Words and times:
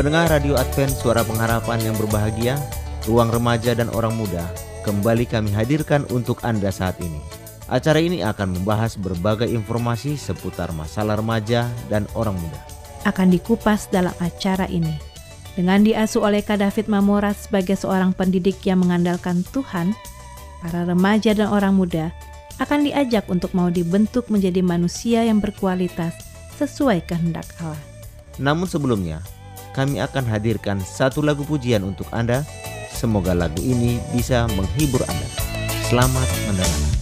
Pendengar 0.00 0.32
Radio 0.32 0.56
Advent 0.56 0.96
Suara 0.96 1.20
Pengharapan 1.20 1.76
yang 1.84 1.92
berbahagia, 1.92 2.56
ruang 3.04 3.28
remaja 3.28 3.76
dan 3.76 3.92
orang 3.92 4.16
muda, 4.16 4.48
kembali 4.80 5.28
kami 5.28 5.52
hadirkan 5.52 6.08
untuk 6.08 6.40
Anda 6.40 6.72
saat 6.72 6.96
ini. 7.04 7.20
Acara 7.68 8.00
ini 8.00 8.24
akan 8.24 8.56
membahas 8.56 8.96
berbagai 8.96 9.44
informasi 9.52 10.16
seputar 10.16 10.72
masalah 10.72 11.20
remaja 11.20 11.68
dan 11.92 12.08
orang 12.16 12.32
muda. 12.32 12.56
Akan 13.04 13.28
dikupas 13.28 13.92
dalam 13.92 14.16
acara 14.24 14.64
ini. 14.72 14.96
Dengan 15.52 15.84
diasuh 15.84 16.24
oleh 16.24 16.40
Kak 16.40 16.64
David 16.64 16.88
Mamora 16.88 17.36
sebagai 17.36 17.76
seorang 17.76 18.16
pendidik 18.16 18.56
yang 18.64 18.80
mengandalkan 18.80 19.44
Tuhan, 19.52 19.92
para 20.64 20.88
remaja 20.88 21.36
dan 21.36 21.52
orang 21.52 21.76
muda 21.76 22.08
akan 22.56 22.88
diajak 22.88 23.28
untuk 23.28 23.52
mau 23.52 23.68
dibentuk 23.68 24.32
menjadi 24.32 24.64
manusia 24.64 25.28
yang 25.28 25.44
berkualitas 25.44 26.16
sesuai 26.56 27.04
kehendak 27.04 27.44
Allah. 27.60 27.76
Namun 28.40 28.64
sebelumnya, 28.64 29.20
kami 29.72 30.02
akan 30.02 30.26
hadirkan 30.26 30.78
satu 30.82 31.22
lagu 31.24 31.46
pujian 31.46 31.82
untuk 31.86 32.06
Anda. 32.10 32.46
Semoga 32.90 33.32
lagu 33.32 33.62
ini 33.62 34.02
bisa 34.12 34.44
menghibur 34.52 35.00
Anda. 35.08 35.28
Selamat 35.88 36.28
mendengarkan. 36.46 36.99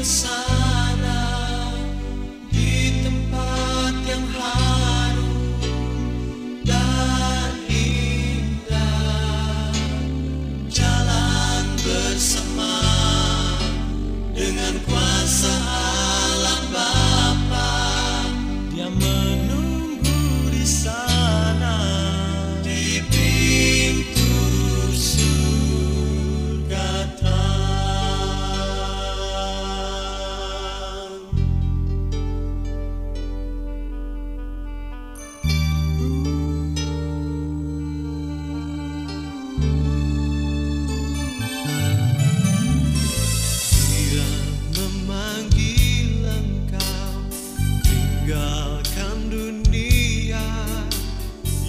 the 0.00 0.06
sun. 0.06 0.49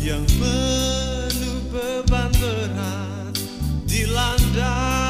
yang 0.02 0.26
penuh 0.26 1.62
beban 1.70 2.34
berat 2.42 3.38
dilanda. 3.86 5.01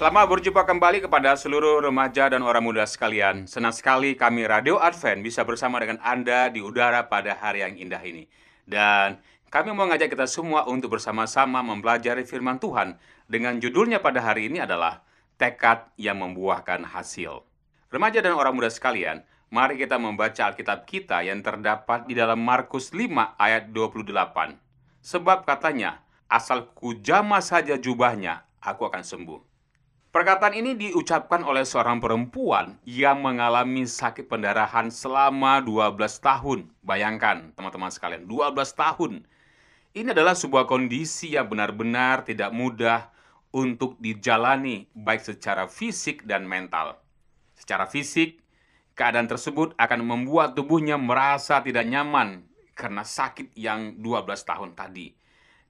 Selamat 0.00 0.32
berjumpa 0.32 0.64
kembali 0.64 1.04
kepada 1.04 1.36
seluruh 1.36 1.84
remaja 1.84 2.32
dan 2.32 2.40
orang 2.40 2.64
muda 2.64 2.88
sekalian. 2.88 3.44
Senang 3.44 3.76
sekali 3.76 4.16
kami 4.16 4.48
Radio 4.48 4.80
Advent 4.80 5.20
bisa 5.20 5.44
bersama 5.44 5.76
dengan 5.76 6.00
Anda 6.00 6.48
di 6.48 6.64
udara 6.64 7.04
pada 7.04 7.36
hari 7.36 7.60
yang 7.60 7.76
indah 7.76 8.00
ini. 8.00 8.24
Dan 8.64 9.20
kami 9.52 9.76
mau 9.76 9.84
ngajak 9.92 10.08
kita 10.08 10.24
semua 10.24 10.64
untuk 10.64 10.96
bersama-sama 10.96 11.60
mempelajari 11.60 12.24
firman 12.24 12.56
Tuhan 12.56 12.96
dengan 13.28 13.60
judulnya 13.60 14.00
pada 14.00 14.24
hari 14.24 14.48
ini 14.48 14.64
adalah 14.64 15.04
Tekad 15.36 15.92
yang 16.00 16.16
Membuahkan 16.16 16.80
Hasil. 16.80 17.44
Remaja 17.92 18.24
dan 18.24 18.32
orang 18.40 18.56
muda 18.56 18.72
sekalian, 18.72 19.20
mari 19.52 19.76
kita 19.76 20.00
membaca 20.00 20.48
Alkitab 20.48 20.88
kita 20.88 21.20
yang 21.28 21.44
terdapat 21.44 22.08
di 22.08 22.16
dalam 22.16 22.40
Markus 22.40 22.96
5 22.96 23.36
ayat 23.36 23.68
28. 23.68 24.16
Sebab 25.04 25.44
katanya, 25.44 26.00
asal 26.24 26.72
kujama 26.72 27.44
saja 27.44 27.76
jubahnya, 27.76 28.48
aku 28.64 28.88
akan 28.88 29.04
sembuh. 29.04 29.49
Perkataan 30.10 30.58
ini 30.58 30.74
diucapkan 30.74 31.46
oleh 31.46 31.62
seorang 31.62 32.02
perempuan 32.02 32.82
yang 32.82 33.22
mengalami 33.22 33.86
sakit 33.86 34.26
pendarahan 34.26 34.90
selama 34.90 35.62
12 35.62 35.94
tahun. 36.18 36.66
Bayangkan, 36.82 37.54
teman-teman 37.54 37.94
sekalian, 37.94 38.26
12 38.26 38.74
tahun. 38.74 39.22
Ini 39.94 40.10
adalah 40.10 40.34
sebuah 40.34 40.66
kondisi 40.66 41.38
yang 41.38 41.46
benar-benar 41.46 42.26
tidak 42.26 42.50
mudah 42.50 43.14
untuk 43.54 44.02
dijalani 44.02 44.90
baik 44.98 45.22
secara 45.22 45.70
fisik 45.70 46.26
dan 46.26 46.42
mental. 46.42 46.98
Secara 47.54 47.86
fisik, 47.86 48.42
keadaan 48.98 49.30
tersebut 49.30 49.78
akan 49.78 50.02
membuat 50.02 50.58
tubuhnya 50.58 50.98
merasa 50.98 51.62
tidak 51.62 51.86
nyaman 51.86 52.50
karena 52.74 53.06
sakit 53.06 53.54
yang 53.54 53.94
12 54.02 54.26
tahun 54.42 54.74
tadi. 54.74 55.14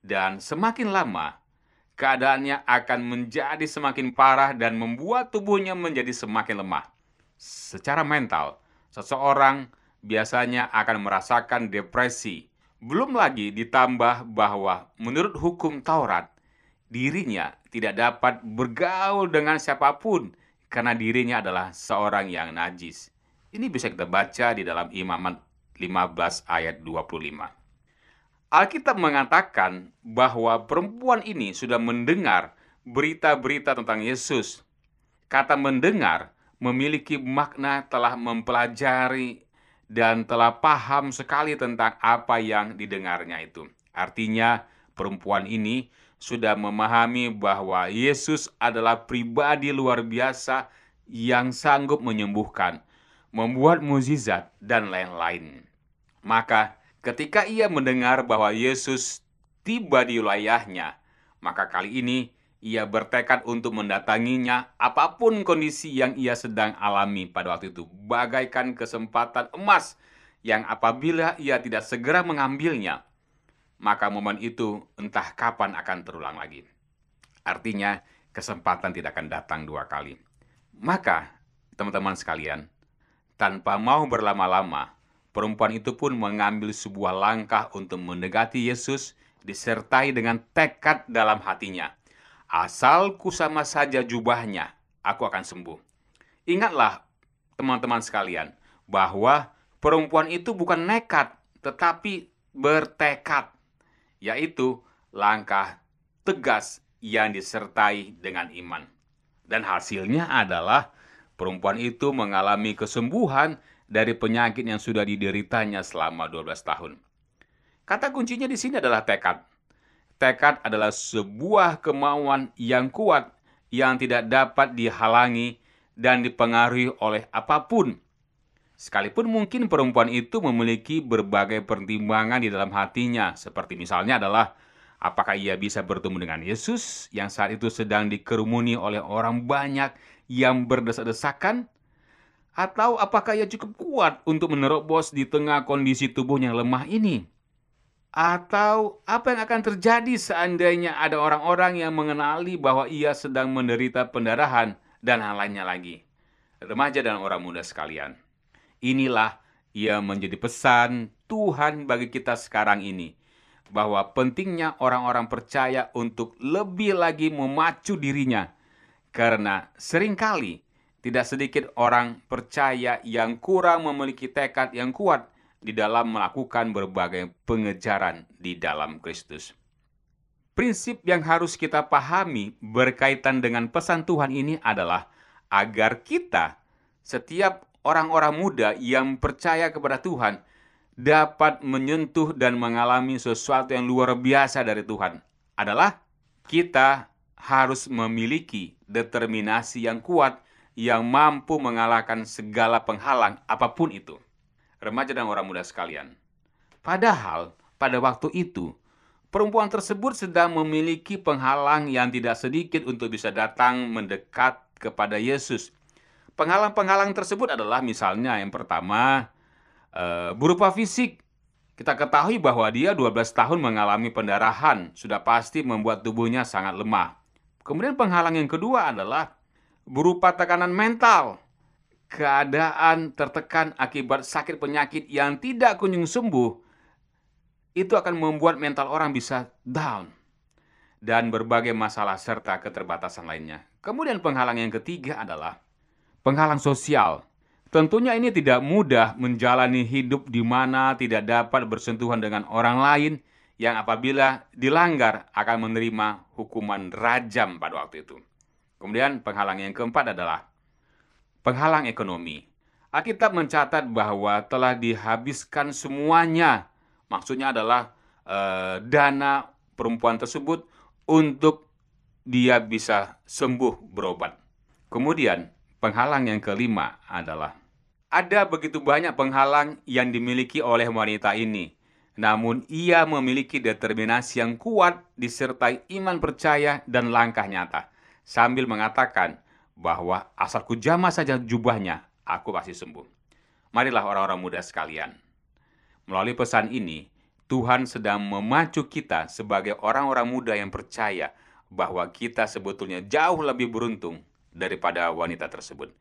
Dan 0.01 0.41
semakin 0.41 0.97
lama, 0.97 1.40
keadaannya 2.00 2.64
akan 2.64 3.00
menjadi 3.05 3.69
semakin 3.69 4.17
parah 4.17 4.56
dan 4.56 4.81
membuat 4.81 5.29
tubuhnya 5.29 5.76
menjadi 5.76 6.17
semakin 6.17 6.64
lemah. 6.64 6.88
Secara 7.37 8.00
mental, 8.00 8.56
seseorang 8.88 9.69
biasanya 10.00 10.73
akan 10.73 11.05
merasakan 11.05 11.69
depresi. 11.69 12.49
Belum 12.81 13.12
lagi 13.12 13.52
ditambah 13.52 14.32
bahwa 14.32 14.88
menurut 14.97 15.37
hukum 15.37 15.85
Taurat, 15.85 16.32
dirinya 16.88 17.52
tidak 17.69 18.00
dapat 18.00 18.41
bergaul 18.41 19.29
dengan 19.29 19.61
siapa 19.61 20.00
pun 20.00 20.32
karena 20.73 20.97
dirinya 20.97 21.44
adalah 21.44 21.76
seorang 21.76 22.32
yang 22.32 22.56
najis. 22.56 23.12
Ini 23.52 23.69
bisa 23.69 23.93
kita 23.93 24.08
baca 24.08 24.56
di 24.56 24.64
dalam 24.64 24.88
Imamat 24.88 25.37
15 25.76 26.49
ayat 26.49 26.81
25. 26.81 27.60
Alkitab 28.50 28.99
mengatakan 28.99 29.94
bahwa 30.02 30.67
perempuan 30.67 31.23
ini 31.23 31.55
sudah 31.55 31.79
mendengar 31.79 32.58
berita-berita 32.82 33.79
tentang 33.79 34.02
Yesus. 34.02 34.67
Kata 35.31 35.55
mendengar 35.55 36.35
memiliki 36.58 37.14
makna 37.14 37.87
telah 37.87 38.19
mempelajari 38.19 39.47
dan 39.87 40.26
telah 40.26 40.58
paham 40.58 41.14
sekali 41.14 41.55
tentang 41.55 41.94
apa 42.02 42.43
yang 42.43 42.75
didengarnya 42.75 43.38
itu. 43.38 43.70
Artinya, 43.94 44.67
perempuan 44.99 45.47
ini 45.47 45.87
sudah 46.19 46.58
memahami 46.58 47.31
bahwa 47.31 47.87
Yesus 47.87 48.50
adalah 48.58 49.06
pribadi 49.06 49.70
luar 49.70 50.02
biasa 50.02 50.67
yang 51.06 51.55
sanggup 51.55 52.02
menyembuhkan, 52.02 52.82
membuat 53.31 53.79
mukjizat, 53.79 54.50
dan 54.58 54.91
lain-lain. 54.91 55.62
Maka, 56.26 56.80
Ketika 57.00 57.49
ia 57.49 57.73
mendengar 57.73 58.29
bahwa 58.29 58.52
Yesus 58.52 59.25
tiba 59.64 60.05
di 60.05 60.20
wilayahnya, 60.20 61.00
maka 61.41 61.73
kali 61.73 62.05
ini 62.05 62.29
ia 62.61 62.85
bertekad 62.85 63.49
untuk 63.49 63.73
mendatanginya 63.73 64.76
apa 64.76 65.17
pun 65.17 65.41
kondisi 65.41 65.88
yang 65.97 66.12
ia 66.20 66.37
sedang 66.37 66.76
alami 66.76 67.25
pada 67.25 67.56
waktu 67.56 67.73
itu, 67.73 67.88
bagaikan 68.05 68.76
kesempatan 68.76 69.49
emas 69.57 69.97
yang 70.45 70.69
apabila 70.69 71.40
ia 71.40 71.57
tidak 71.57 71.88
segera 71.88 72.21
mengambilnya, 72.21 73.09
maka 73.80 74.12
momen 74.12 74.37
itu 74.37 74.85
entah 75.00 75.33
kapan 75.33 75.73
akan 75.73 76.04
terulang 76.04 76.37
lagi. 76.37 76.69
Artinya, 77.49 78.04
kesempatan 78.37 78.92
tidak 78.92 79.16
akan 79.16 79.33
datang 79.33 79.61
dua 79.64 79.88
kali. 79.88 80.21
Maka, 80.76 81.33
teman-teman 81.80 82.12
sekalian, 82.12 82.69
tanpa 83.40 83.80
mau 83.80 84.04
berlama-lama, 84.04 84.92
Perempuan 85.31 85.71
itu 85.71 85.95
pun 85.95 86.11
mengambil 86.19 86.75
sebuah 86.75 87.15
langkah 87.15 87.71
untuk 87.71 88.03
mendekati 88.03 88.67
Yesus 88.67 89.15
disertai 89.47 90.11
dengan 90.11 90.43
tekad 90.53 91.07
dalam 91.07 91.39
hatinya. 91.39 91.95
Asal 92.51 93.15
sama 93.31 93.63
saja 93.63 94.03
jubahnya, 94.03 94.75
aku 95.07 95.23
akan 95.23 95.47
sembuh. 95.47 95.79
Ingatlah, 96.51 97.07
teman-teman 97.55 98.03
sekalian, 98.03 98.51
bahwa 98.91 99.55
perempuan 99.79 100.27
itu 100.27 100.51
bukan 100.51 100.83
nekat, 100.83 101.31
tetapi 101.63 102.27
bertekad, 102.51 103.55
yaitu 104.19 104.83
langkah 105.15 105.79
tegas 106.27 106.83
yang 106.99 107.31
disertai 107.31 108.19
dengan 108.19 108.51
iman. 108.51 108.83
Dan 109.47 109.63
hasilnya 109.63 110.27
adalah 110.27 110.91
perempuan 111.39 111.79
itu 111.79 112.11
mengalami 112.11 112.75
kesembuhan 112.75 113.63
dari 113.90 114.14
penyakit 114.14 114.62
yang 114.62 114.78
sudah 114.78 115.02
dideritanya 115.02 115.82
selama 115.82 116.30
12 116.30 116.54
tahun. 116.62 116.92
Kata 117.82 118.14
kuncinya 118.14 118.47
di 118.47 118.54
sini 118.54 118.78
adalah 118.78 119.02
tekad. 119.02 119.42
Tekad 120.14 120.62
adalah 120.62 120.94
sebuah 120.94 121.82
kemauan 121.82 122.54
yang 122.54 122.87
kuat 122.87 123.35
yang 123.75 123.99
tidak 123.99 124.30
dapat 124.30 124.78
dihalangi 124.78 125.59
dan 125.99 126.23
dipengaruhi 126.23 126.94
oleh 127.02 127.26
apa 127.35 127.66
pun. 127.66 127.99
Sekalipun 128.78 129.28
mungkin 129.28 129.68
perempuan 129.68 130.09
itu 130.09 130.40
memiliki 130.40 131.04
berbagai 131.04 131.66
pertimbangan 131.66 132.40
di 132.40 132.49
dalam 132.49 132.73
hatinya, 132.73 133.37
seperti 133.37 133.76
misalnya 133.76 134.16
adalah 134.16 134.56
apakah 134.97 135.37
ia 135.37 135.52
bisa 135.56 135.85
bertemu 135.85 136.16
dengan 136.16 136.40
Yesus 136.40 137.12
yang 137.12 137.28
saat 137.28 137.52
itu 137.52 137.68
sedang 137.68 138.09
dikerumuni 138.09 138.80
oleh 138.80 139.00
orang 139.00 139.44
banyak 139.44 139.92
yang 140.32 140.64
berdesak-desakan, 140.64 141.68
atau 142.61 143.00
apakah 143.00 143.33
ia 143.33 143.49
cukup 143.49 143.73
kuat 143.81 144.14
untuk 144.29 144.52
menerobos 144.52 145.17
di 145.17 145.25
tengah 145.25 145.64
kondisi 145.64 146.12
tubuh 146.12 146.37
yang 146.37 146.52
lemah 146.52 146.85
ini? 146.85 147.25
Atau 148.12 149.00
apa 149.09 149.33
yang 149.33 149.40
akan 149.49 149.61
terjadi 149.73 150.14
seandainya 150.21 151.00
ada 151.00 151.17
orang-orang 151.17 151.81
yang 151.81 151.97
mengenali 151.97 152.61
bahwa 152.61 152.85
ia 152.85 153.17
sedang 153.17 153.49
menderita 153.55 154.12
pendarahan 154.12 154.76
dan 155.00 155.25
hal 155.25 155.40
lainnya 155.40 155.64
lagi? 155.64 156.05
Remaja 156.61 157.00
dan 157.00 157.17
orang 157.17 157.40
muda 157.40 157.64
sekalian, 157.64 158.21
inilah 158.85 159.40
ia 159.73 160.02
menjadi 160.05 160.37
pesan 160.37 161.09
Tuhan 161.25 161.88
bagi 161.88 162.12
kita 162.12 162.37
sekarang 162.37 162.85
ini 162.85 163.17
bahwa 163.71 164.02
pentingnya 164.12 164.76
orang-orang 164.83 165.31
percaya 165.31 165.88
untuk 165.95 166.35
lebih 166.43 166.99
lagi 166.99 167.31
memacu 167.31 167.97
dirinya 167.97 168.50
karena 169.14 169.71
sering 169.79 170.19
kali 170.19 170.61
tidak 171.00 171.25
sedikit 171.25 171.64
orang 171.80 172.21
percaya 172.28 173.00
yang 173.04 173.40
kurang 173.40 173.88
memiliki 173.88 174.28
tekad 174.28 174.73
yang 174.76 174.92
kuat 174.92 175.28
di 175.61 175.76
dalam 175.76 176.12
melakukan 176.16 176.73
berbagai 176.73 177.33
pengejaran 177.45 178.25
di 178.40 178.57
dalam 178.57 179.00
Kristus. 179.00 179.52
Prinsip 180.57 181.00
yang 181.09 181.25
harus 181.25 181.57
kita 181.57 181.88
pahami 181.88 182.52
berkaitan 182.61 183.40
dengan 183.40 183.73
pesan 183.73 184.04
Tuhan 184.04 184.28
ini 184.28 184.61
adalah 184.61 185.09
agar 185.49 186.04
kita, 186.04 186.61
setiap 187.00 187.64
orang-orang 187.80 188.35
muda 188.37 188.69
yang 188.76 189.16
percaya 189.16 189.73
kepada 189.73 190.04
Tuhan, 190.04 190.45
dapat 191.00 191.64
menyentuh 191.64 192.37
dan 192.37 192.61
mengalami 192.61 193.16
sesuatu 193.16 193.73
yang 193.73 193.88
luar 193.88 194.12
biasa 194.21 194.61
dari 194.61 194.85
Tuhan. 194.85 195.25
Adalah 195.57 196.04
kita 196.45 197.09
harus 197.40 197.88
memiliki 197.88 198.76
determinasi 198.85 199.88
yang 199.88 200.04
kuat 200.04 200.45
yang 200.81 201.05
mampu 201.05 201.61
mengalahkan 201.61 202.25
segala 202.25 202.81
penghalang 202.81 203.37
apa 203.45 203.77
pun 203.77 203.93
itu. 203.93 204.17
Remaja 204.81 205.13
dan 205.13 205.29
orang 205.29 205.45
muda 205.45 205.61
sekalian. 205.61 206.17
Padahal 206.81 207.53
pada 207.77 208.01
waktu 208.01 208.33
itu, 208.33 208.73
perempuan 209.29 209.69
tersebut 209.69 210.17
sedang 210.17 210.57
memiliki 210.57 211.21
penghalang 211.21 211.93
yang 211.93 212.09
tidak 212.09 212.41
sedikit 212.41 212.89
untuk 212.89 213.13
bisa 213.13 213.29
datang 213.29 213.93
mendekat 213.93 214.57
kepada 214.81 215.21
Yesus. 215.21 215.77
Penghalang-penghalang 216.33 217.13
tersebut 217.13 217.53
adalah 217.53 217.85
misalnya 217.85 218.41
yang 218.41 218.49
pertama, 218.49 219.29
e, 219.93 220.33
berupa 220.33 220.73
fisik. 220.73 221.21
Kita 221.77 221.93
ketahui 221.93 222.41
bahwa 222.41 222.65
dia 222.73 222.97
12 222.97 223.37
tahun 223.37 223.61
mengalami 223.61 224.09
pendarahan, 224.09 224.97
sudah 224.97 225.21
pasti 225.21 225.61
membuat 225.61 226.01
tubuhnya 226.01 226.49
sangat 226.49 226.73
lemah. 226.77 227.21
Kemudian 227.61 228.01
penghalang 228.01 228.41
yang 228.41 228.49
kedua 228.49 228.93
adalah 228.93 229.39
berupa 229.89 230.35
tekanan 230.35 230.73
mental. 230.73 231.39
Keadaan 232.11 233.15
tertekan 233.15 233.71
akibat 233.79 234.27
sakit 234.27 234.59
penyakit 234.59 235.07
yang 235.07 235.39
tidak 235.39 235.79
kunjung 235.79 236.11
sembuh 236.11 236.59
itu 237.79 237.95
akan 237.95 238.19
membuat 238.19 238.59
mental 238.59 238.91
orang 238.91 239.15
bisa 239.15 239.47
down 239.63 240.11
dan 240.99 241.33
berbagai 241.33 241.71
masalah 241.71 242.19
serta 242.19 242.59
keterbatasan 242.59 243.25
lainnya. 243.25 243.63
Kemudian 243.81 244.21
penghalang 244.21 244.59
yang 244.59 244.75
ketiga 244.75 245.23
adalah 245.23 245.63
penghalang 246.21 246.61
sosial. 246.61 247.25
Tentunya 247.71 248.19
ini 248.19 248.35
tidak 248.35 248.61
mudah 248.61 249.15
menjalani 249.15 249.87
hidup 249.87 250.27
di 250.27 250.43
mana 250.43 250.99
tidak 250.99 251.23
dapat 251.23 251.65
bersentuhan 251.71 252.19
dengan 252.19 252.43
orang 252.51 252.83
lain 252.83 253.13
yang 253.57 253.79
apabila 253.79 254.45
dilanggar 254.51 255.31
akan 255.31 255.71
menerima 255.71 256.35
hukuman 256.35 256.91
rajam 256.91 257.63
pada 257.63 257.87
waktu 257.87 258.03
itu. 258.03 258.19
Kemudian 258.81 259.21
penghalang 259.21 259.61
yang 259.61 259.77
keempat 259.77 260.17
adalah 260.17 260.49
penghalang 261.45 261.85
ekonomi. 261.85 262.41
Alkitab 262.91 263.37
mencatat 263.37 263.85
bahwa 263.93 264.41
telah 264.49 264.73
dihabiskan 264.73 265.77
semuanya. 265.77 266.73
Maksudnya 267.13 267.53
adalah 267.53 267.93
eh, 268.25 268.81
dana 268.83 269.53
perempuan 269.77 270.17
tersebut 270.17 270.65
untuk 271.05 271.69
dia 272.25 272.57
bisa 272.59 273.21
sembuh 273.29 273.85
berobat. 273.93 274.35
Kemudian 274.89 275.53
penghalang 275.79 276.27
yang 276.27 276.41
kelima 276.43 276.99
adalah 277.07 277.55
ada 278.11 278.43
begitu 278.43 278.83
banyak 278.83 279.15
penghalang 279.15 279.79
yang 279.87 280.11
dimiliki 280.11 280.59
oleh 280.59 280.91
wanita 280.91 281.39
ini. 281.39 281.79
Namun 282.19 282.67
ia 282.67 283.07
memiliki 283.07 283.63
determinasi 283.63 284.43
yang 284.43 284.59
kuat 284.59 284.99
disertai 285.15 285.87
iman 285.95 286.19
percaya 286.19 286.83
dan 286.91 287.15
langkah 287.15 287.47
nyata. 287.47 287.87
Sambil 288.23 288.69
mengatakan 288.69 289.41
bahwa 289.75 290.29
asal 290.37 290.62
kujama 290.62 291.09
saja 291.09 291.41
jubahnya, 291.41 292.05
aku 292.23 292.53
pasti 292.53 292.77
sembuh. 292.77 293.07
Marilah 293.71 294.05
orang-orang 294.05 294.41
muda 294.41 294.61
sekalian. 294.61 295.15
Melalui 296.11 296.35
pesan 296.35 296.75
ini, 296.75 297.07
Tuhan 297.50 297.87
sedang 297.87 298.23
memacu 298.23 298.87
kita 298.87 299.27
sebagai 299.27 299.75
orang-orang 299.83 300.27
muda 300.27 300.55
yang 300.55 300.71
percaya 300.71 301.35
bahwa 301.71 302.03
kita 302.11 302.50
sebetulnya 302.50 303.03
jauh 303.03 303.43
lebih 303.43 303.71
beruntung 303.71 304.23
daripada 304.50 305.11
wanita 305.15 305.47
tersebut. 305.47 305.95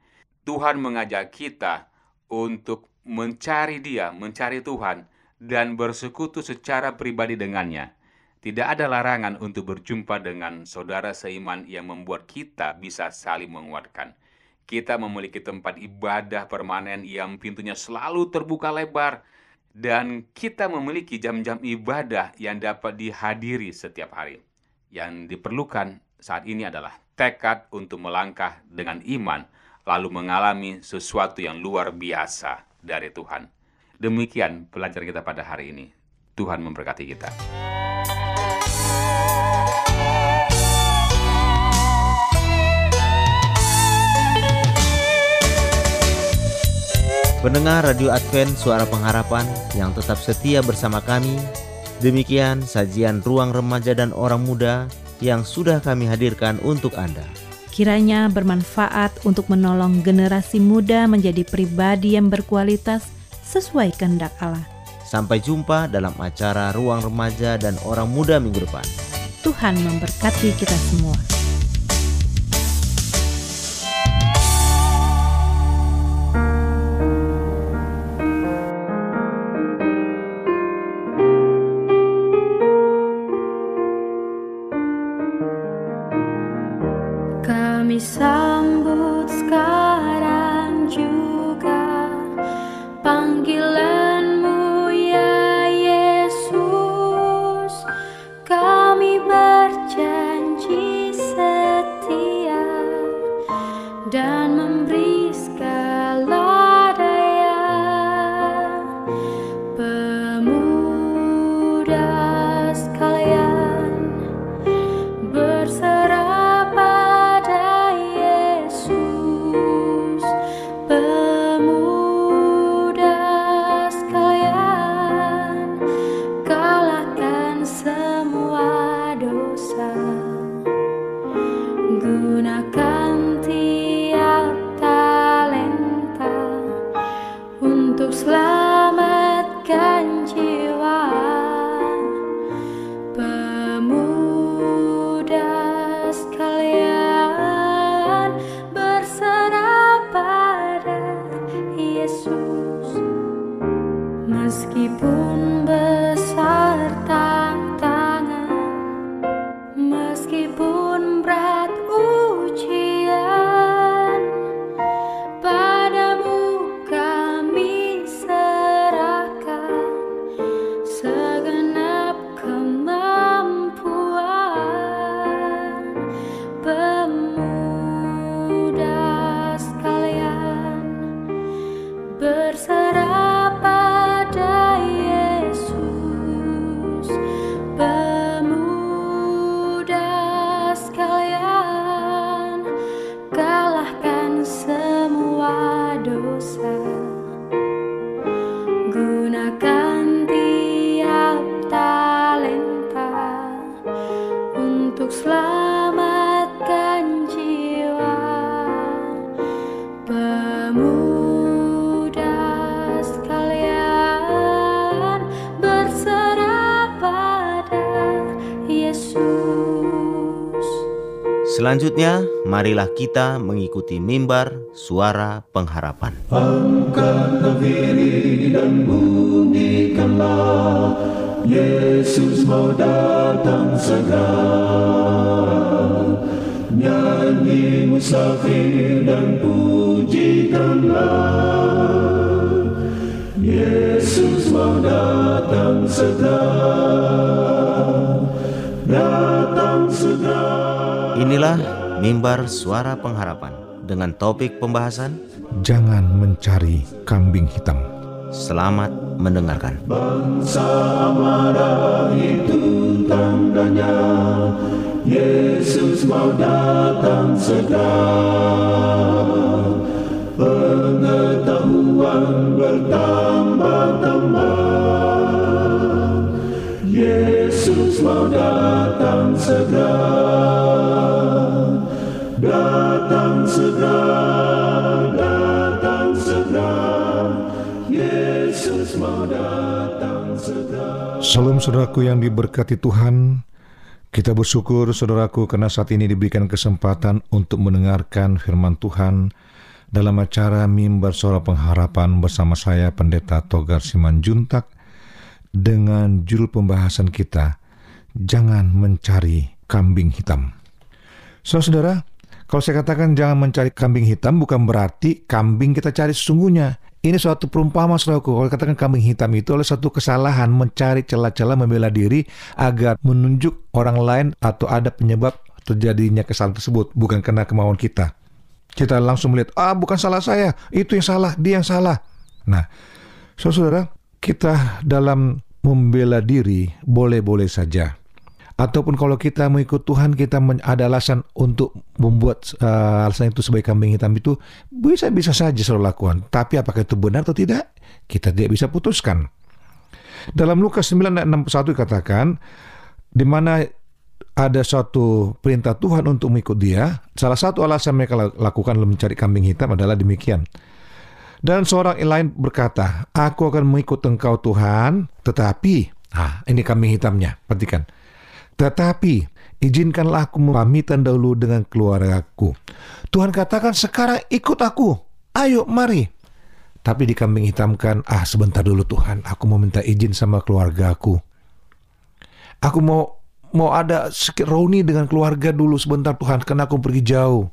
Tuhan 0.45 0.81
mengajak 0.81 1.29
kita 1.29 1.89
untuk 2.29 2.89
mencari 3.05 3.77
Dia, 3.81 4.09
mencari 4.09 4.65
Tuhan, 4.65 5.05
dan 5.37 5.77
bersekutu 5.77 6.41
secara 6.41 6.97
pribadi 6.97 7.37
dengannya. 7.37 7.93
Tidak 8.39 8.63
ada 8.63 8.87
larangan 8.87 9.35
untuk 9.43 9.67
berjumpa 9.67 10.23
dengan 10.23 10.63
saudara 10.63 11.11
seiman 11.11 11.67
yang 11.67 11.91
membuat 11.91 12.23
kita 12.23 12.71
bisa 12.79 13.11
saling 13.11 13.51
menguatkan. 13.51 14.15
Kita 14.63 14.95
memiliki 14.95 15.43
tempat 15.43 15.75
ibadah 15.75 16.47
permanen 16.47 17.03
yang 17.03 17.35
pintunya 17.35 17.75
selalu 17.75 18.31
terbuka 18.31 18.71
lebar, 18.71 19.27
dan 19.75 20.23
kita 20.31 20.71
memiliki 20.71 21.19
jam-jam 21.19 21.59
ibadah 21.59 22.31
yang 22.39 22.63
dapat 22.63 22.95
dihadiri 22.95 23.75
setiap 23.75 24.15
hari. 24.15 24.39
Yang 24.87 25.35
diperlukan 25.35 25.99
saat 26.15 26.47
ini 26.47 26.63
adalah 26.63 26.95
tekad 27.19 27.67
untuk 27.75 27.99
melangkah 27.99 28.63
dengan 28.71 29.03
iman 29.03 29.43
lalu 29.83 30.07
mengalami 30.15 30.79
sesuatu 30.79 31.43
yang 31.43 31.59
luar 31.59 31.91
biasa 31.91 32.63
dari 32.79 33.11
Tuhan. 33.11 33.51
Demikian 33.99 34.71
pelajaran 34.71 35.11
kita 35.11 35.21
pada 35.27 35.43
hari 35.43 35.75
ini. 35.75 35.91
Tuhan 36.39 36.63
memberkati 36.63 37.03
kita. 37.03 37.29
Pendengar 47.39 47.87
Radio 47.87 48.11
Advent 48.11 48.51
Suara 48.59 48.83
Pengharapan 48.83 49.47
yang 49.71 49.95
tetap 49.95 50.19
setia 50.19 50.59
bersama 50.59 50.99
kami, 50.99 51.39
demikian 52.03 52.59
sajian 52.59 53.23
ruang 53.23 53.55
remaja 53.55 53.95
dan 53.95 54.11
orang 54.11 54.43
muda 54.43 54.91
yang 55.23 55.47
sudah 55.47 55.79
kami 55.79 56.03
hadirkan 56.03 56.59
untuk 56.67 56.99
Anda. 56.99 57.23
Kiranya 57.71 58.27
bermanfaat 58.27 59.23
untuk 59.23 59.47
menolong 59.47 60.03
generasi 60.03 60.59
muda 60.59 61.07
menjadi 61.07 61.47
pribadi 61.47 62.19
yang 62.19 62.27
berkualitas 62.27 63.07
sesuai 63.47 63.95
kehendak 63.95 64.35
Allah. 64.43 64.67
Sampai 65.07 65.39
jumpa 65.39 65.87
dalam 65.87 66.11
acara 66.19 66.75
Ruang 66.75 67.07
Remaja 67.07 67.55
dan 67.55 67.79
Orang 67.87 68.11
Muda 68.11 68.43
minggu 68.43 68.67
depan. 68.67 68.83
Tuhan 69.47 69.79
memberkati 69.79 70.59
kita 70.59 70.75
semua. 70.91 71.28
Selanjutnya, 221.79 222.27
marilah 222.43 222.91
kita 222.91 223.39
mengikuti 223.39 224.03
mimbar 224.03 224.51
suara 224.75 225.47
pengharapan. 225.55 226.11
Dan 228.51 228.83
bunyikanlah 228.83 230.91
Yesus 231.47 232.43
mau 232.43 232.75
datang 232.75 233.79
segera. 233.79 234.27
Nyanyi 236.75 237.87
musafir 237.87 239.07
dan 239.07 239.39
pujikanlah 239.39 240.99
Yesus 243.39 244.51
mau 244.51 244.83
datang 244.83 245.87
segera. 245.87 246.43
Datang 248.83 249.87
segera 249.87 250.68
Inilah 251.19 251.59
mimbar 251.99 252.47
suara 252.47 252.95
pengharapan 252.95 253.51
dengan 253.83 254.15
topik 254.15 254.55
pembahasan 254.63 255.19
Jangan 255.59 256.07
mencari 256.15 256.87
kambing 257.03 257.43
hitam. 257.51 257.75
Selamat 258.31 258.87
mendengarkan. 259.19 259.83
Bangsa 259.83 260.63
marah 261.11 262.07
itu 262.15 263.03
tandanya 263.03 263.99
Yesus 265.03 266.07
mau 266.07 266.31
datang 266.39 267.35
segera 267.35 267.99
Pengetahuan 270.39 272.55
bertambah-tambah 272.55 274.58
Mau 277.99 278.31
datang 278.31 279.35
segera 279.35 279.91
Datang 282.39 283.43
segera 283.43 283.99
Datang 285.19 286.09
segera 286.15 286.71
Yesus 287.91 288.95
mau 288.95 289.27
datang 289.27 290.31
segera 290.39 291.19
Salam 291.19 291.59
saudaraku 291.59 292.07
yang 292.07 292.23
diberkati 292.23 292.79
Tuhan. 292.79 293.43
Kita 294.07 294.31
bersyukur 294.31 294.95
saudaraku 294.95 295.51
karena 295.51 295.67
saat 295.67 295.91
ini 295.91 296.07
diberikan 296.07 296.47
kesempatan 296.47 297.19
untuk 297.35 297.59
mendengarkan 297.59 298.39
firman 298.39 298.79
Tuhan 298.79 299.35
dalam 299.91 300.15
acara 300.23 300.63
Mimbar 300.71 301.11
Suara 301.11 301.43
Pengharapan 301.43 302.23
bersama 302.23 302.55
saya 302.55 302.95
Pendeta 302.95 303.43
Togar 303.43 303.83
Simanjuntak 303.83 304.71
dengan 305.51 306.23
judul 306.23 306.47
pembahasan 306.47 307.11
kita 307.11 307.59
Jangan 308.17 308.73
Mencari 308.73 309.53
Kambing 309.69 310.09
Hitam. 310.13 310.53
Saudara-saudara, 311.45 312.05
kalau 312.49 312.61
saya 312.65 312.81
katakan 312.81 313.13
jangan 313.13 313.37
mencari 313.37 313.69
kambing 313.69 314.09
hitam 314.09 314.41
bukan 314.41 314.65
berarti 314.65 315.21
kambing 315.29 315.77
kita 315.77 315.93
cari 315.93 316.17
sesungguhnya. 316.17 316.81
Ini 316.99 317.15
suatu 317.15 317.45
perumpamaan 317.45 318.01
saudaraku. 318.01 318.35
Kalau 318.35 318.49
katakan 318.49 318.73
kambing 318.73 319.05
hitam 319.05 319.29
itu 319.37 319.53
adalah 319.53 319.69
satu 319.69 319.93
kesalahan 319.93 320.49
mencari 320.49 321.05
celah-celah 321.05 321.53
membela 321.53 321.93
diri 321.93 322.25
agar 322.57 322.97
menunjuk 323.05 323.69
orang 323.77 323.97
lain 324.01 324.27
atau 324.41 324.65
ada 324.65 324.89
penyebab 324.89 325.37
terjadinya 325.61 326.25
kesalahan 326.25 326.57
tersebut 326.57 326.89
bukan 326.97 327.21
karena 327.21 327.45
kemauan 327.45 327.77
kita. 327.77 328.17
Kita 328.73 328.97
langsung 328.97 329.37
melihat, 329.37 329.53
ah 329.53 329.77
bukan 329.77 330.01
salah 330.01 330.17
saya, 330.17 330.57
itu 330.73 330.97
yang 330.97 331.05
salah, 331.05 331.37
dia 331.37 331.61
yang 331.61 331.65
salah. 331.65 332.01
Nah, 332.49 332.65
saudara, 333.37 333.93
kita 334.17 334.81
dalam 334.81 335.41
membela 335.63 336.23
diri 336.23 336.71
boleh-boleh 336.83 337.47
saja. 337.47 337.99
Ataupun 338.59 338.99
kalau 338.99 339.15
kita 339.15 339.47
mengikut 339.47 339.87
Tuhan, 339.87 340.19
kita 340.19 340.43
ada 340.67 340.91
alasan 340.91 341.23
untuk 341.31 341.71
membuat 341.95 342.51
uh, 342.59 343.07
alasan 343.07 343.31
itu 343.31 343.39
sebagai 343.39 343.71
kambing 343.71 343.95
hitam 343.95 344.11
itu 344.19 344.35
bisa-bisa 344.67 345.31
saja 345.31 345.63
saudara 345.63 345.95
lakukan. 345.95 346.27
Tapi 346.27 346.59
apakah 346.59 346.83
itu 346.83 346.99
benar 346.99 347.23
atau 347.23 347.31
tidak? 347.31 347.71
Kita 348.03 348.35
tidak 348.35 348.51
bisa 348.51 348.67
putuskan. 348.67 349.31
Dalam 350.35 350.59
Lukas 350.59 350.91
9 350.91 351.07
ayat 351.07 351.27
61 351.47 351.71
dikatakan, 351.71 352.25
di 353.07 353.23
mana 353.23 353.63
ada 354.35 354.61
suatu 354.63 355.35
perintah 355.39 355.79
Tuhan 355.79 356.03
untuk 356.11 356.27
mengikut 356.27 356.59
dia, 356.59 356.99
salah 357.15 357.39
satu 357.39 357.63
alasan 357.63 357.95
mereka 357.95 358.27
lakukan 358.35 358.75
mencari 358.75 359.15
kambing 359.15 359.47
hitam 359.47 359.71
adalah 359.71 359.95
demikian. 359.95 360.43
Dan 361.39 361.63
seorang 361.63 361.95
lain 362.03 362.35
berkata, 362.35 363.07
aku 363.15 363.47
akan 363.47 363.63
mengikut 363.63 364.03
engkau 364.03 364.35
Tuhan, 364.43 365.07
tetapi, 365.23 365.87
ah 366.11 366.43
ini 366.43 366.59
kambing 366.67 366.91
hitamnya, 366.91 367.39
perhatikan. 367.47 367.87
Tetapi, 368.59 369.23
izinkanlah 369.63 370.27
aku 370.27 370.35
pamitan 370.51 370.99
dahulu 370.99 371.39
dengan 371.39 371.63
keluargaku. 371.63 372.51
Tuhan 373.07 373.31
katakan, 373.31 373.71
sekarang 373.71 374.19
ikut 374.27 374.59
aku. 374.59 374.99
Ayo, 375.31 375.63
mari. 375.63 376.11
Tapi 376.83 377.07
di 377.07 377.15
kambing 377.15 377.47
hitamkan, 377.47 378.03
ah 378.03 378.27
sebentar 378.27 378.59
dulu 378.59 378.83
Tuhan, 378.83 379.23
aku 379.23 379.47
mau 379.47 379.55
minta 379.55 379.79
izin 379.79 380.11
sama 380.11 380.43
keluargaku. 380.43 381.23
Aku 382.59 382.83
mau 382.83 383.15
mau 383.55 383.71
ada 383.71 384.11
reuni 384.43 384.83
dengan 384.83 385.07
keluarga 385.07 385.55
dulu 385.55 385.79
sebentar 385.79 386.19
Tuhan, 386.19 386.43
karena 386.43 386.67
aku 386.67 386.83
pergi 386.83 387.15
jauh. 387.15 387.47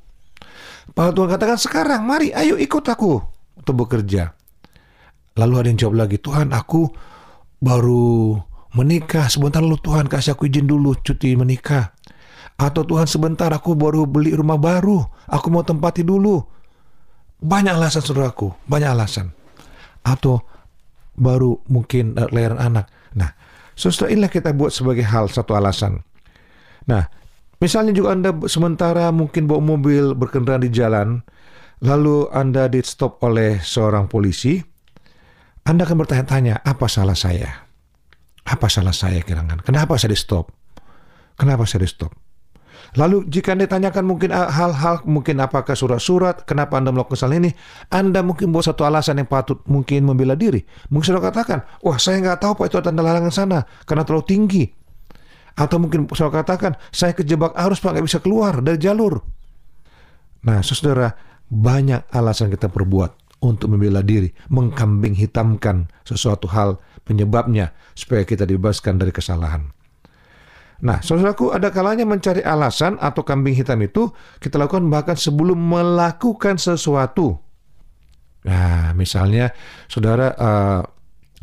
Pak 0.91 1.15
Tuhan 1.15 1.31
katakan 1.31 1.59
sekarang, 1.59 2.03
mari, 2.03 2.35
ayo 2.35 2.59
ikut 2.59 2.83
aku 2.83 3.36
untuk 3.67 3.91
bekerja. 3.91 4.31
Lalu 5.35 5.55
ada 5.59 5.69
yang 5.75 5.79
jawab 5.83 6.07
lagi, 6.07 6.23
Tuhan 6.23 6.55
aku 6.55 6.87
baru 7.59 8.39
menikah, 8.79 9.27
sebentar 9.27 9.59
dulu 9.59 9.75
Tuhan 9.83 10.07
kasih 10.07 10.39
aku 10.39 10.47
izin 10.47 10.71
dulu 10.71 10.95
cuti 11.03 11.35
menikah. 11.35 11.91
Atau 12.57 12.87
Tuhan 12.87 13.11
sebentar 13.11 13.51
aku 13.51 13.75
baru 13.75 14.07
beli 14.07 14.33
rumah 14.33 14.57
baru, 14.57 15.03
aku 15.27 15.51
mau 15.51 15.67
tempati 15.67 16.07
dulu. 16.07 16.41
Banyak 17.43 17.75
alasan 17.75 18.01
saudaraku, 18.01 18.55
banyak 18.65 18.87
alasan. 18.87 19.35
Atau 20.07 20.41
baru 21.19 21.61
mungkin 21.67 22.17
uh, 22.17 22.31
lahiran 22.33 22.63
anak. 22.63 22.89
Nah, 23.13 23.35
saudara 23.77 24.15
inilah 24.15 24.31
kita 24.33 24.57
buat 24.57 24.73
sebagai 24.73 25.05
hal 25.05 25.29
satu 25.29 25.53
alasan. 25.53 26.01
Nah, 26.89 27.05
misalnya 27.61 27.93
juga 27.93 28.15
Anda 28.15 28.31
sementara 28.49 29.13
mungkin 29.13 29.45
bawa 29.45 29.61
mobil 29.61 30.17
berkendaraan 30.17 30.65
di 30.65 30.73
jalan, 30.73 31.21
lalu 31.83 32.31
Anda 32.33 32.71
di 32.71 32.81
stop 32.81 33.21
oleh 33.27 33.61
seorang 33.61 34.09
polisi, 34.09 34.61
Anda 35.67 35.85
akan 35.85 35.97
bertanya-tanya, 36.07 36.63
apa 36.63 36.87
salah 36.87 37.19
saya? 37.19 37.67
Apa 38.47 38.71
salah 38.71 38.95
saya 38.95 39.19
kirangan? 39.27 39.67
Kenapa 39.67 39.99
saya 39.99 40.15
di 40.15 40.21
stop? 40.21 40.55
Kenapa 41.35 41.67
saya 41.67 41.83
di 41.83 41.91
stop? 41.91 42.15
Lalu 42.95 43.27
jika 43.27 43.53
Anda 43.53 43.67
tanyakan 43.67 44.07
mungkin 44.07 44.31
hal-hal, 44.31 45.03
mungkin 45.05 45.43
apakah 45.43 45.75
surat-surat, 45.75 46.47
kenapa 46.47 46.79
Anda 46.79 46.95
melakukan 46.95 47.19
kesalahan 47.19 47.43
ini, 47.45 47.53
Anda 47.91 48.23
mungkin 48.23 48.55
buat 48.55 48.71
satu 48.71 48.87
alasan 48.87 49.19
yang 49.19 49.29
patut 49.29 49.61
mungkin 49.67 50.07
membela 50.07 50.39
diri. 50.39 50.63
Mungkin 50.89 51.13
saudara 51.13 51.35
katakan, 51.35 51.67
wah 51.83 51.99
saya 51.99 52.23
nggak 52.23 52.41
tahu 52.41 52.53
Pak 52.63 52.67
itu 52.71 52.79
tanda 52.81 53.03
larangan 53.03 53.35
sana, 53.35 53.59
karena 53.85 54.07
terlalu 54.07 54.25
tinggi. 54.25 54.65
Atau 55.59 55.83
mungkin 55.83 56.07
saudara 56.15 56.47
katakan, 56.47 56.79
saya 56.95 57.13
kejebak 57.13 57.59
arus 57.59 57.83
Pak, 57.83 57.91
nggak 57.99 58.07
bisa 58.07 58.19
keluar 58.23 58.63
dari 58.63 58.79
jalur. 58.79 59.19
Nah, 60.47 60.63
saudara, 60.63 61.11
banyak 61.51 62.03
alasan 62.11 62.51
kita 62.51 62.67
perbuat 62.71 63.39
untuk 63.45 63.71
membela 63.71 64.03
diri, 64.03 64.33
mengkambing 64.51 65.15
hitamkan 65.15 65.87
sesuatu 66.03 66.51
hal 66.51 66.81
penyebabnya 67.07 67.71
supaya 67.95 68.27
kita 68.27 68.49
dibebaskan 68.49 68.99
dari 68.99 69.13
kesalahan. 69.15 69.71
Nah, 70.77 71.01
saudaraku, 71.01 71.57
ada 71.57 71.73
kalanya 71.73 72.05
mencari 72.05 72.45
alasan 72.45 73.01
atau 73.01 73.25
kambing 73.25 73.57
hitam 73.57 73.81
itu 73.81 74.13
kita 74.43 74.61
lakukan 74.61 74.85
bahkan 74.93 75.17
sebelum 75.17 75.57
melakukan 75.57 76.61
sesuatu. 76.61 77.41
Nah, 78.45 78.93
misalnya 78.93 79.57
saudara 79.89 80.37
uh, 80.37 80.83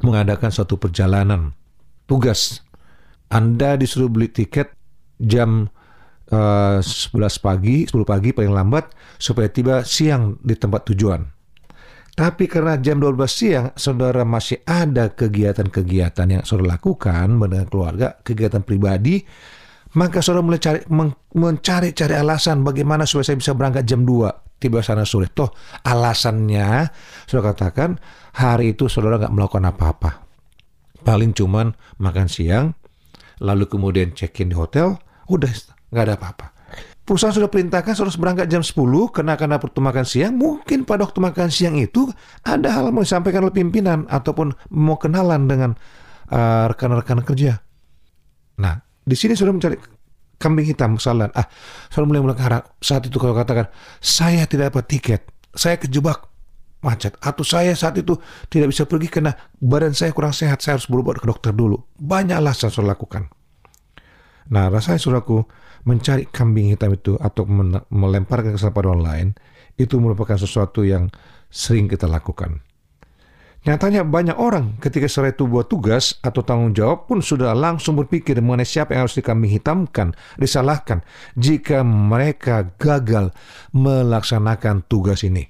mengadakan 0.06 0.54
suatu 0.54 0.78
perjalanan 0.78 1.58
tugas, 2.06 2.62
Anda 3.34 3.74
disuruh 3.74 4.12
beli 4.12 4.30
tiket 4.30 4.70
jam 5.18 5.74
uh, 6.34 6.82
11 6.82 7.46
pagi, 7.46 7.86
10 7.86 7.93
pagi 8.04 8.34
paling 8.34 8.50
lambat 8.50 8.89
supaya 9.22 9.48
tiba 9.54 9.86
siang 9.86 10.41
di 10.41 10.58
tempat 10.58 10.89
tujuan. 10.89 11.22
Tapi 12.13 12.46
karena 12.46 12.78
jam 12.78 13.02
12 13.02 13.26
siang, 13.26 13.67
saudara 13.74 14.22
masih 14.22 14.62
ada 14.69 15.10
kegiatan-kegiatan 15.10 16.28
yang 16.30 16.43
saudara 16.46 16.78
lakukan 16.78 17.26
dengan 17.41 17.65
keluarga, 17.65 18.22
kegiatan 18.22 18.62
pribadi, 18.62 19.26
maka 19.98 20.22
saudara 20.22 20.46
mulai 20.46 20.62
cari, 20.62 20.86
mencari-cari 21.34 22.13
alasan 22.13 22.62
bagaimana 22.62 23.10
supaya 23.10 23.34
saya 23.34 23.41
bisa 23.41 23.58
berangkat 23.58 23.89
jam 23.89 24.06
2, 24.06 24.62
tiba 24.62 24.86
sana 24.86 25.10
sore. 25.10 25.34
Toh 25.34 25.50
alasannya, 25.82 26.86
saudara 27.26 27.58
katakan, 27.58 27.98
hari 28.38 28.78
itu 28.78 28.86
saudara 28.86 29.17
nggak 29.17 29.34
melakukan 29.34 29.65
apa-apa. 29.74 30.12
Paling 31.02 31.34
cuman 31.34 31.74
makan 31.98 32.30
siang, 32.30 32.78
lalu 33.41 33.65
kemudian 33.65 34.13
check-in 34.13 34.54
di 34.54 34.56
hotel, 34.56 35.02
udah 35.34 35.50
nggak 35.93 36.03
ada 36.10 36.15
apa-apa. 36.17 36.47
Perusahaan 37.03 37.36
sudah 37.36 37.51
perintahkan 37.51 37.93
harus 37.99 38.15
berangkat 38.15 38.47
jam 38.47 38.63
10 38.63 38.79
karena 39.12 39.36
karena 39.36 39.60
waktu 39.60 39.79
makan 39.84 40.06
siang. 40.08 40.34
Mungkin 40.39 40.88
pada 40.88 41.03
waktu 41.03 41.19
makan 41.19 41.51
siang 41.51 41.75
itu 41.75 42.08
ada 42.47 42.79
hal 42.79 42.95
mau 42.95 43.03
disampaikan 43.03 43.43
oleh 43.43 43.51
pimpinan 43.51 44.08
ataupun 44.08 44.56
mau 44.71 44.95
kenalan 44.95 45.45
dengan 45.45 45.75
uh, 46.32 46.65
rekan-rekan 46.71 47.19
kerja. 47.27 47.60
Nah, 48.63 48.79
di 49.03 49.15
sini 49.19 49.36
sudah 49.36 49.51
mencari 49.51 49.75
kambing 50.39 50.63
hitam 50.63 50.95
kesalahan. 50.95 51.32
Ah, 51.36 51.47
sudah 51.91 52.08
mulai 52.08 52.23
mulai 52.23 52.63
saat 52.79 53.03
itu 53.03 53.19
kalau 53.19 53.36
katakan 53.36 53.67
saya 53.99 54.47
tidak 54.47 54.71
dapat 54.71 54.86
tiket, 54.88 55.21
saya 55.51 55.75
kejebak 55.75 56.23
macet 56.84 57.15
atau 57.23 57.43
saya 57.47 57.71
saat 57.75 57.95
itu 57.95 58.19
tidak 58.51 58.75
bisa 58.75 58.84
pergi 58.84 59.08
karena 59.08 59.32
badan 59.60 59.91
saya 59.91 60.15
kurang 60.15 60.36
sehat, 60.36 60.60
saya 60.60 60.79
harus 60.79 60.88
berobat 60.88 61.19
ke 61.19 61.27
dokter 61.27 61.51
dulu. 61.51 61.79
Banyak 61.99 62.39
alasan 62.39 62.71
saya 62.71 62.91
lakukan. 62.91 63.27
Nah, 64.51 64.67
rasanya 64.67 64.99
saudaraku, 64.99 65.47
mencari 65.84 66.28
kambing 66.28 66.72
hitam 66.72 66.96
itu 66.96 67.19
atau 67.19 67.43
melemparkan 67.91 68.56
kesalahan 68.56 68.76
pada 68.76 68.88
orang 68.91 69.04
lain 69.04 69.28
itu 69.76 69.98
merupakan 70.00 70.38
sesuatu 70.38 70.86
yang 70.86 71.10
sering 71.52 71.91
kita 71.91 72.08
lakukan. 72.08 72.63
Nyatanya 73.63 74.04
banyak 74.04 74.36
orang 74.36 74.76
ketika 74.84 75.08
serai 75.08 75.32
itu 75.32 75.48
buat 75.48 75.72
tugas 75.72 76.19
atau 76.19 76.43
tanggung 76.43 76.76
jawab 76.76 77.08
pun 77.08 77.24
sudah 77.24 77.56
langsung 77.56 77.96
berpikir 77.96 78.36
mengenai 78.43 78.67
siapa 78.67 78.91
yang 78.91 79.08
harus 79.08 79.15
dikambing 79.15 79.56
hitamkan, 79.56 80.12
disalahkan 80.36 81.00
jika 81.39 81.80
mereka 81.88 82.76
gagal 82.76 83.32
melaksanakan 83.72 84.84
tugas 84.91 85.24
ini. 85.24 85.48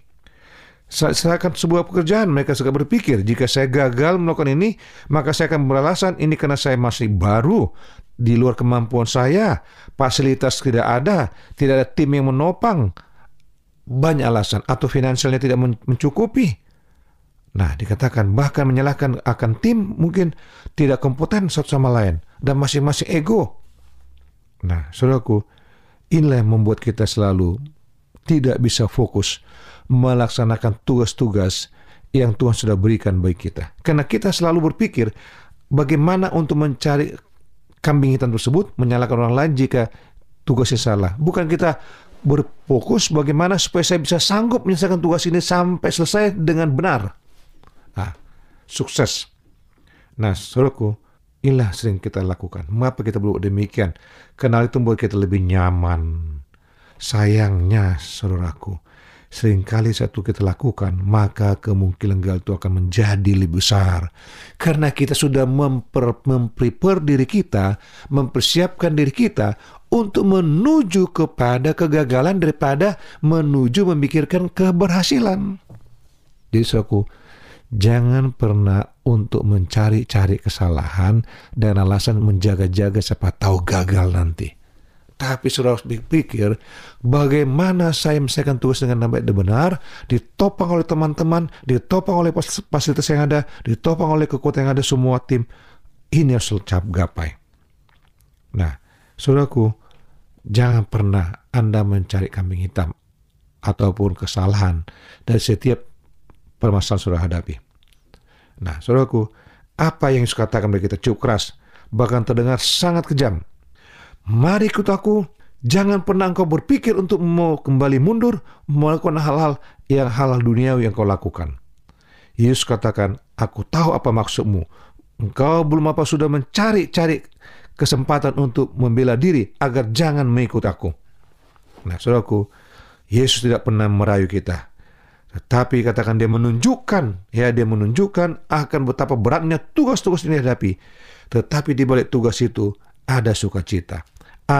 Seakan 0.93 1.58
sebuah 1.58 1.89
pekerjaan 1.89 2.30
mereka 2.30 2.54
suka 2.54 2.69
berpikir 2.69 3.26
jika 3.26 3.50
saya 3.50 3.65
gagal 3.65 4.22
melakukan 4.22 4.54
ini 4.54 4.78
maka 5.10 5.34
saya 5.34 5.50
akan 5.50 5.65
beralasan 5.65 6.13
ini 6.22 6.38
karena 6.38 6.54
saya 6.54 6.78
masih 6.78 7.10
baru 7.10 7.74
di 8.13 8.38
luar 8.38 8.54
kemampuan 8.54 9.10
saya 9.10 9.65
fasilitas 9.97 10.62
tidak 10.62 10.86
ada 10.86 11.34
tidak 11.58 11.73
ada 11.82 11.88
tim 11.89 12.13
yang 12.13 12.30
menopang 12.30 12.93
banyak 13.84 14.23
alasan 14.23 14.62
atau 14.69 14.88
finansialnya 14.88 15.41
tidak 15.41 15.60
men- 15.60 15.82
mencukupi 15.89 16.63
Nah, 17.54 17.78
dikatakan 17.78 18.34
bahkan 18.34 18.65
menyalahkan 18.65 19.21
akan 19.21 19.52
tim 19.62 19.93
mungkin 19.93 20.34
tidak 20.73 21.06
kompeten 21.06 21.54
satu 21.54 21.78
sama 21.78 21.93
lain 21.93 22.17
dan 22.41 22.58
masing-masing 22.58 23.06
ego. 23.13 23.62
Nah, 24.65 24.89
saudaraku, 24.89 25.45
inilah 26.10 26.41
yang 26.41 26.49
membuat 26.49 26.82
kita 26.82 27.06
selalu 27.06 27.62
tidak 28.26 28.58
bisa 28.58 28.89
fokus 28.89 29.45
melaksanakan 29.86 30.82
tugas-tugas 30.82 31.69
yang 32.10 32.34
Tuhan 32.34 32.58
sudah 32.58 32.73
berikan 32.73 33.21
bagi 33.21 33.49
kita. 33.49 33.78
Karena 33.86 34.08
kita 34.10 34.34
selalu 34.34 34.73
berpikir 34.73 35.13
bagaimana 35.69 36.34
untuk 36.34 36.58
mencari 36.58 37.13
kambing 37.84 38.15
hitam 38.15 38.32
tersebut, 38.32 38.72
menyalahkan 38.80 39.19
orang 39.19 39.36
lain 39.36 39.52
jika 39.60 39.91
tugasnya 40.48 40.80
salah. 40.80 41.12
Bukan 41.19 41.52
kita 41.52 41.76
berfokus 42.24 43.12
bagaimana 43.12 43.60
supaya 43.60 43.84
saya 43.84 44.00
bisa 44.00 44.15
sanggup 44.17 44.63
menyelesaikan 44.63 45.04
tugas 45.04 45.28
ini 45.28 45.43
sampai 45.43 45.91
selesai 45.91 46.32
dengan 46.39 46.72
benar. 46.72 47.12
Nah, 48.00 48.15
sukses. 48.63 49.28
Nah, 50.15 50.32
saudaraku, 50.32 50.96
inilah 51.43 51.76
sering 51.76 52.00
kita 52.00 52.24
lakukan. 52.24 52.72
Mengapa 52.72 53.04
kita 53.04 53.19
belum 53.19 53.43
demikian? 53.43 53.91
Kenal 54.39 54.72
itu 54.72 54.80
membuat 54.80 55.04
kita 55.04 55.19
lebih 55.19 55.43
nyaman. 55.43 56.39
Sayangnya, 56.96 58.00
saudaraku, 58.00 58.80
sering 59.34 59.65
kali 59.65 59.89
satu 59.89 60.22
kita 60.22 60.46
lakukan, 60.46 60.93
maka 61.02 61.58
kemungkinan 61.58 62.22
gagal 62.22 62.46
itu 62.46 62.52
akan 62.54 62.72
menjadi 62.86 63.34
lebih 63.34 63.58
besar. 63.58 64.13
Karena 64.62 64.93
kita 64.93 65.17
sudah 65.17 65.50
memper, 65.50 66.22
memprepare 66.30 67.02
diri 67.02 67.26
kita, 67.26 67.82
mempersiapkan 68.13 68.93
diri 68.93 69.10
kita 69.10 69.58
untuk 69.89 70.30
menuju 70.30 71.10
kepada 71.10 71.74
kegagalan 71.74 72.38
daripada 72.38 73.02
menuju 73.26 73.89
memikirkan 73.98 74.54
keberhasilan. 74.54 75.58
Jadi 76.54 76.62
saudaraku, 76.62 77.02
Jangan 77.74 78.38
pernah 78.38 78.86
untuk 79.02 79.50
mencari-cari 79.50 80.38
kesalahan 80.38 81.26
dan 81.58 81.82
alasan 81.82 82.22
menjaga-jaga 82.22 83.02
siapa 83.02 83.34
tahu 83.34 83.65
gagal 83.65 84.13
nanti. 84.13 84.62
Tapi 85.23 85.47
sudah 85.47 85.71
harus 85.71 85.88
berpikir 85.88 86.59
bagaimana 86.99 87.95
saya 87.95 88.19
menyelesaikan 88.19 88.59
tugas 88.59 88.83
dengan 88.83 89.07
baik 89.07 89.23
dan 89.23 89.36
benar, 89.39 89.71
ditopang 90.12 90.75
oleh 90.75 90.83
teman-teman, 90.83 91.47
ditopang 91.63 92.27
oleh 92.27 92.36
fas- 92.36 92.59
fasilitas 92.67 93.07
yang 93.07 93.31
ada, 93.31 93.47
ditopang 93.63 94.12
oleh 94.12 94.27
kekuatan 94.27 94.67
yang 94.67 94.75
ada 94.75 94.83
semua 94.83 95.23
tim. 95.23 95.47
Ini 96.12 96.36
harus 96.36 96.51
cap 96.67 96.83
gapai. 96.91 97.39
Nah, 98.59 98.75
saudaraku, 99.15 99.71
jangan 100.43 100.83
pernah 100.91 101.47
Anda 101.55 101.88
mencari 101.88 102.27
kambing 102.27 102.67
hitam 102.67 102.91
ataupun 103.63 104.19
kesalahan 104.19 104.83
dari 105.23 105.39
setiap 105.39 105.88
permasalahan 106.59 106.99
saudara 106.99 107.23
hadapi. 107.31 107.55
Nah, 108.59 108.83
saudaraku, 108.83 109.31
apa 109.79 110.12
yang 110.12 110.27
Yesus 110.27 110.36
katakan 110.36 110.67
bagi 110.67 110.91
kita 110.91 110.99
cukup 110.99 111.31
keras, 111.31 111.55
bahkan 111.89 112.27
terdengar 112.27 112.59
sangat 112.59 113.07
kejam. 113.07 113.39
Mari 114.23 114.71
ikut 114.71 114.88
aku, 114.88 115.27
jangan 115.67 116.03
pernah 116.07 116.31
engkau 116.31 116.47
berpikir 116.47 116.95
untuk 116.95 117.19
mau 117.19 117.59
kembali 117.59 117.99
mundur, 117.99 118.39
melakukan 118.71 119.19
hal-hal 119.19 119.59
yang 119.91 120.07
halal 120.07 120.39
duniawi 120.39 120.88
yang 120.88 120.95
kau 120.95 121.03
lakukan. 121.03 121.59
Yesus 122.39 122.63
katakan, 122.63 123.19
aku 123.36 123.67
tahu 123.67 123.91
apa 123.91 124.09
maksudmu. 124.09 124.63
Engkau 125.19 125.67
belum 125.67 125.91
apa 125.91 126.07
sudah 126.07 126.31
mencari-cari 126.31 127.21
kesempatan 127.75 128.39
untuk 128.39 128.73
membela 128.79 129.19
diri 129.19 129.51
agar 129.59 129.91
jangan 129.91 130.25
mengikut 130.25 130.63
aku. 130.65 130.89
Nah, 131.83 131.99
saudaraku, 131.99 132.47
Yesus 133.12 133.43
tidak 133.43 133.67
pernah 133.67 133.91
merayu 133.91 134.25
kita. 134.25 134.71
Tetapi 135.33 135.81
katakan 135.81 136.21
dia 136.21 136.29
menunjukkan, 136.29 137.33
ya 137.33 137.49
dia 137.49 137.65
menunjukkan 137.65 138.47
akan 138.47 138.81
betapa 138.86 139.17
beratnya 139.17 139.57
tugas-tugas 139.57 140.23
ini 140.29 140.38
dihadapi. 140.38 140.77
Tetapi 141.33 141.73
di 141.73 141.83
balik 141.83 142.13
tugas 142.13 142.38
itu 142.39 142.69
ada 143.09 143.33
sukacita, 143.33 144.05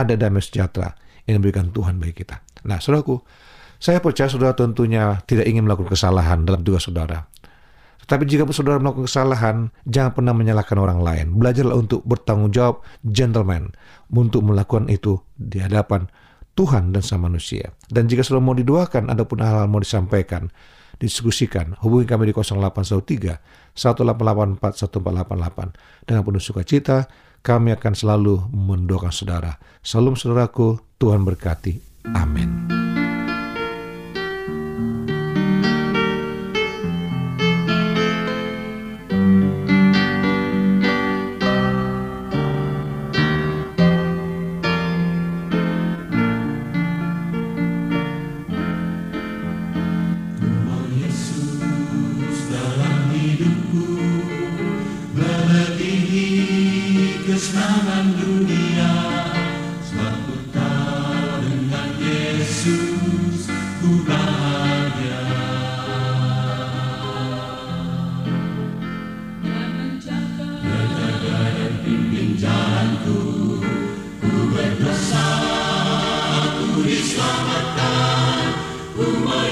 ada 0.02 0.18
damai 0.18 0.42
sejahtera 0.42 0.98
yang 1.30 1.38
diberikan 1.38 1.70
Tuhan 1.70 2.02
bagi 2.02 2.26
kita. 2.26 2.42
Nah, 2.66 2.82
saudaraku, 2.82 3.22
saya 3.78 4.02
percaya 4.02 4.32
saudara 4.32 4.58
tentunya 4.58 5.22
tidak 5.30 5.46
ingin 5.46 5.70
melakukan 5.70 5.94
kesalahan 5.94 6.48
dalam 6.48 6.66
tugas 6.66 6.90
saudara. 6.90 7.30
Tetapi 8.04 8.28
jika 8.28 8.44
saudara 8.52 8.84
melakukan 8.84 9.08
kesalahan, 9.08 9.72
jangan 9.88 10.12
pernah 10.12 10.34
menyalahkan 10.36 10.76
orang 10.76 11.00
lain. 11.00 11.40
Belajarlah 11.40 11.80
untuk 11.80 12.04
bertanggung 12.04 12.52
jawab, 12.52 12.84
gentleman, 13.08 13.72
untuk 14.12 14.44
melakukan 14.44 14.92
itu 14.92 15.24
di 15.40 15.64
hadapan 15.64 16.12
Tuhan 16.60 16.92
dan 16.92 17.00
sama 17.00 17.32
manusia. 17.32 17.72
Dan 17.88 18.12
jika 18.12 18.22
sudah 18.28 18.44
mau 18.44 18.52
didoakan, 18.52 19.08
ataupun 19.08 19.40
hal-hal 19.40 19.72
mau 19.72 19.80
disampaikan, 19.80 20.52
diskusikan, 21.00 21.80
hubungi 21.80 22.04
kami 22.04 22.30
di 22.30 22.34
0813 22.36 23.40
1884 23.72 24.60
1488. 24.84 26.04
Dengan 26.04 26.22
penuh 26.28 26.44
sukacita, 26.44 27.08
kami 27.44 27.76
akan 27.76 27.94
selalu 27.94 28.40
mendoakan 28.56 29.12
saudara. 29.12 29.60
Salam 29.84 30.16
saudaraku, 30.16 30.80
Tuhan 30.96 31.28
berkati. 31.28 31.78
Amin. 32.16 32.83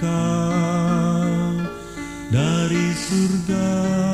kekal 0.00 1.54
dari 2.34 2.86
surga 2.98 4.13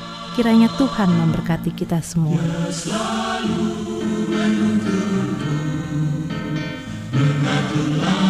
Kiranya 0.31 0.71
Tuhan 0.79 1.11
memberkati 1.11 1.75
kita 1.75 1.99
semua. 1.99 2.39
Mengaturlah 7.11 8.20